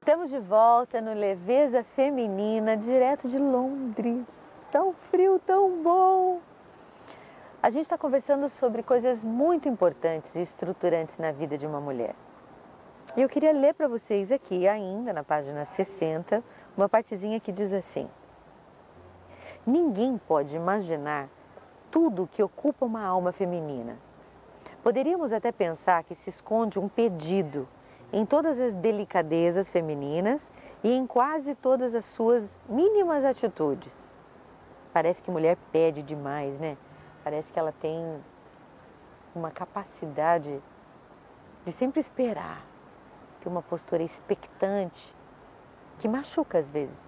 [0.00, 4.24] Estamos de volta no Leveza Feminina, direto de Londres.
[4.72, 6.40] Tão frio, tão bom!
[7.62, 12.14] A gente está conversando sobre coisas muito importantes e estruturantes na vida de uma mulher.
[13.16, 16.42] E eu queria ler para vocês aqui, ainda na página 60,
[16.76, 18.08] uma partezinha que diz assim:
[19.66, 21.28] Ninguém pode imaginar
[21.90, 23.98] tudo que ocupa uma alma feminina.
[24.82, 27.68] Poderíamos até pensar que se esconde um pedido
[28.12, 30.50] em todas as delicadezas femininas
[30.82, 33.92] e em quase todas as suas mínimas atitudes.
[34.92, 36.78] Parece que mulher pede demais, né?
[37.22, 38.20] Parece que ela tem
[39.34, 40.60] uma capacidade
[41.64, 42.64] de sempre esperar,
[43.40, 45.14] ter uma postura expectante
[45.98, 46.98] que machuca às vezes.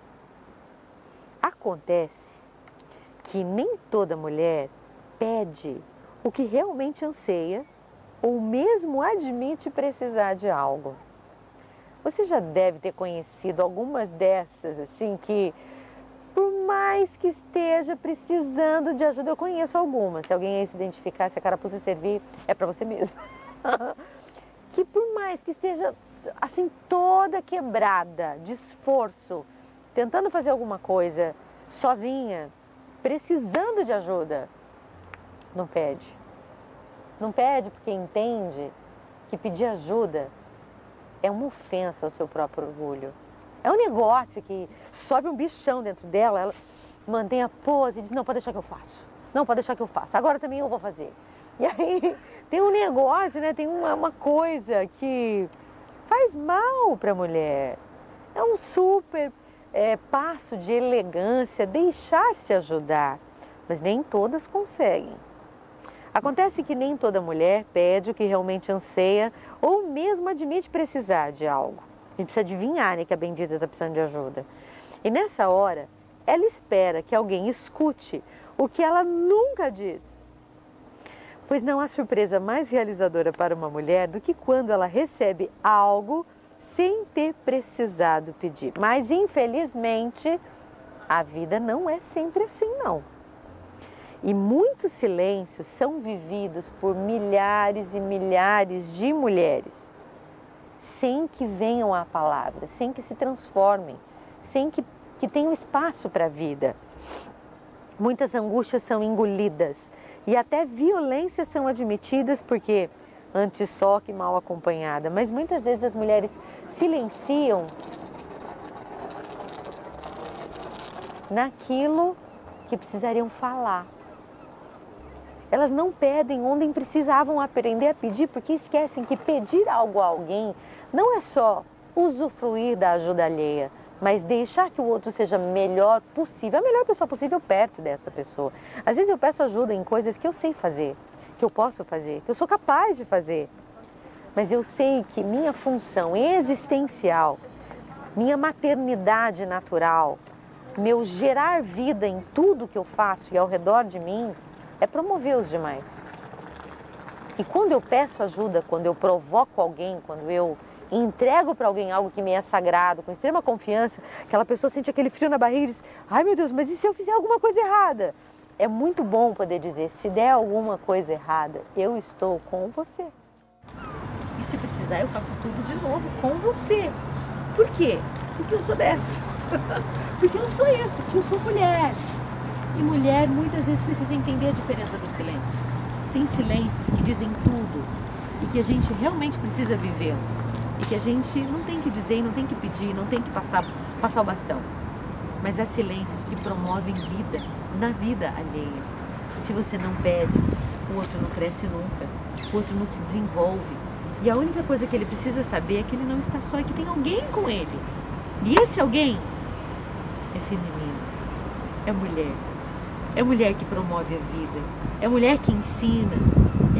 [1.41, 2.31] Acontece
[3.25, 4.69] que nem toda mulher
[5.19, 5.83] pede
[6.25, 7.65] o que realmente anseia
[8.21, 10.95] ou mesmo admite precisar de algo.
[12.05, 15.53] Você já deve ter conhecido algumas dessas, assim, que
[16.34, 20.27] por mais que esteja precisando de ajuda, eu conheço algumas.
[20.27, 23.15] Se alguém aí se identificar, se a carapuça servir, é para você mesmo.
[24.73, 25.95] que por mais que esteja
[26.41, 29.45] assim toda quebrada, de esforço,
[29.95, 31.34] tentando fazer alguma coisa
[31.69, 32.50] sozinha,
[33.03, 34.48] precisando de ajuda,
[35.55, 36.06] não pede.
[37.20, 38.72] Não pede porque entende
[39.28, 40.28] que pedir ajuda
[41.22, 43.12] é uma ofensa ao seu próprio orgulho.
[43.62, 46.55] É um negócio que sobe um bichão dentro dela, ela
[47.06, 49.05] mantém a pose e diz, não, pode deixar que eu faço.
[49.33, 50.09] Não, pode deixar que eu faço.
[50.12, 51.12] Agora também eu vou fazer.
[51.61, 52.16] E aí
[52.50, 53.55] tem um negócio, né?
[53.55, 55.48] Tem uma, uma coisa que
[56.06, 57.78] faz mal para a mulher.
[58.34, 59.33] É um super
[59.72, 63.19] é, passo de elegância deixar-se ajudar,
[63.69, 65.16] mas nem todas conseguem.
[66.15, 69.33] Acontece que nem toda mulher pede o que realmente anseia
[69.63, 71.83] ou mesmo admite precisar de algo.
[72.13, 74.45] A gente precisa adivinhar né, que a bendita está precisando de ajuda.
[75.03, 75.89] E nessa hora,
[76.27, 78.22] ela espera que alguém escute
[78.59, 80.03] o que ela nunca diz.
[81.49, 86.27] Pois não há surpresa mais realizadora para uma mulher do que quando ela recebe algo
[86.61, 88.75] sem ter precisado pedir.
[88.78, 90.39] Mas infelizmente,
[91.09, 93.03] a vida não é sempre assim, não.
[94.25, 99.93] E muitos silêncios são vividos por milhares e milhares de mulheres,
[100.78, 103.97] sem que venham à palavra, sem que se transformem,
[104.53, 104.84] sem que,
[105.19, 106.77] que tenham espaço para a vida.
[107.99, 109.91] Muitas angústias são engolidas
[110.25, 112.89] e até violências são admitidas porque
[113.34, 116.31] antes só que mal acompanhada, mas muitas vezes as mulheres
[116.69, 117.66] silenciam
[121.28, 122.16] naquilo
[122.69, 123.87] que precisariam falar.
[125.53, 130.55] Elas não pedem onde precisavam aprender a pedir, porque esquecem que pedir algo a alguém
[130.91, 131.63] não é só
[131.95, 133.71] usufruir da ajuda alheia,
[134.01, 138.51] mas deixar que o outro seja melhor possível, a melhor pessoa possível perto dessa pessoa.
[138.87, 140.97] Às vezes eu peço ajuda em coisas que eu sei fazer,
[141.39, 143.47] que eu posso fazer, que eu sou capaz de fazer.
[144.34, 147.39] Mas eu sei que minha função existencial,
[148.17, 150.19] minha maternidade natural,
[150.79, 154.34] meu gerar vida em tudo que eu faço e ao redor de mim,
[154.82, 156.03] é promover os demais.
[157.38, 160.59] E quando eu peço ajuda, quando eu provoco alguém, quando eu
[160.91, 165.09] entrego para alguém algo que me é sagrado, com extrema confiança, aquela pessoa sente aquele
[165.09, 167.60] frio na barriga e diz: ai meu Deus, mas e se eu fizer alguma coisa
[167.60, 168.12] errada?
[168.59, 173.06] É muito bom poder dizer: se der alguma coisa errada, eu estou com você.
[174.41, 176.91] E se precisar, eu faço tudo de novo com você.
[177.54, 178.00] Por quê?
[178.37, 179.47] Porque eu sou dessas.
[180.19, 181.92] porque eu sou isso, porque eu sou mulher.
[182.78, 185.59] E mulher muitas vezes precisa entender a diferença do silêncio.
[186.12, 187.84] Tem silêncios que dizem tudo
[188.43, 190.37] e que a gente realmente precisa vivê-los.
[190.81, 193.31] E que a gente não tem que dizer, não tem que pedir, não tem que
[193.31, 193.65] passar,
[194.00, 194.59] passar o bastão.
[195.43, 197.44] Mas há silêncios que promovem vida
[197.78, 198.83] na vida alheia.
[199.39, 200.33] E se você não pede,
[200.93, 202.06] o outro não cresce nunca,
[202.53, 203.77] o outro não se desenvolve.
[204.22, 206.65] E a única coisa que ele precisa saber é que ele não está só e
[206.65, 207.78] que tem alguém com ele.
[208.45, 209.19] E esse alguém
[210.34, 210.98] é feminino,
[211.86, 212.33] é mulher.
[213.14, 214.59] É mulher que promove a vida.
[215.00, 216.16] É mulher que ensina.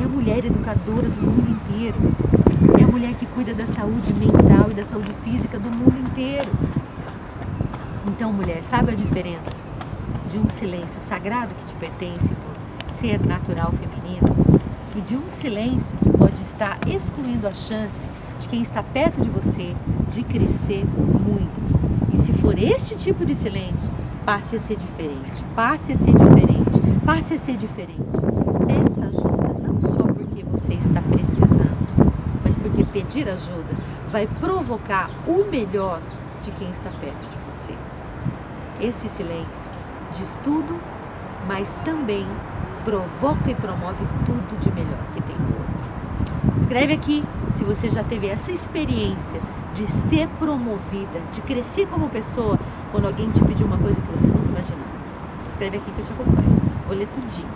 [0.00, 1.96] É a mulher educadora do mundo inteiro.
[2.81, 6.49] É a mulher que cuida da saúde mental e da saúde física do mundo inteiro.
[8.06, 9.62] Então, mulher, sabe a diferença
[10.31, 14.34] de um silêncio sagrado que te pertence por ser natural feminino
[14.96, 18.08] e de um silêncio que pode estar excluindo a chance
[18.40, 19.75] de quem está perto de você
[20.11, 22.12] de crescer muito.
[22.14, 23.93] E se for este tipo de silêncio,
[24.25, 28.03] passe a ser diferente, passe a ser diferente, passe a ser diferente.
[28.67, 31.73] Peça ajuda não só porque você está precisando
[32.93, 33.75] pedir ajuda
[34.11, 36.01] vai provocar o melhor
[36.45, 37.73] de quem está perto de você.
[38.81, 39.73] Esse silêncio
[40.13, 40.79] diz tudo,
[41.49, 42.27] mas também
[42.85, 46.61] provoca e promove tudo de melhor que tem no outro.
[46.61, 49.41] Escreve aqui se você já teve essa experiência
[49.75, 52.59] de ser promovida, de crescer como pessoa
[52.93, 54.93] quando alguém te pediu uma coisa que você nunca imaginava.
[55.49, 56.61] Escreve aqui que eu te acompanho.
[56.87, 57.49] Vou ler tudinho.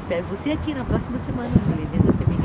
[0.00, 2.37] Espero você aqui na próxima semana no Beleza Feminina.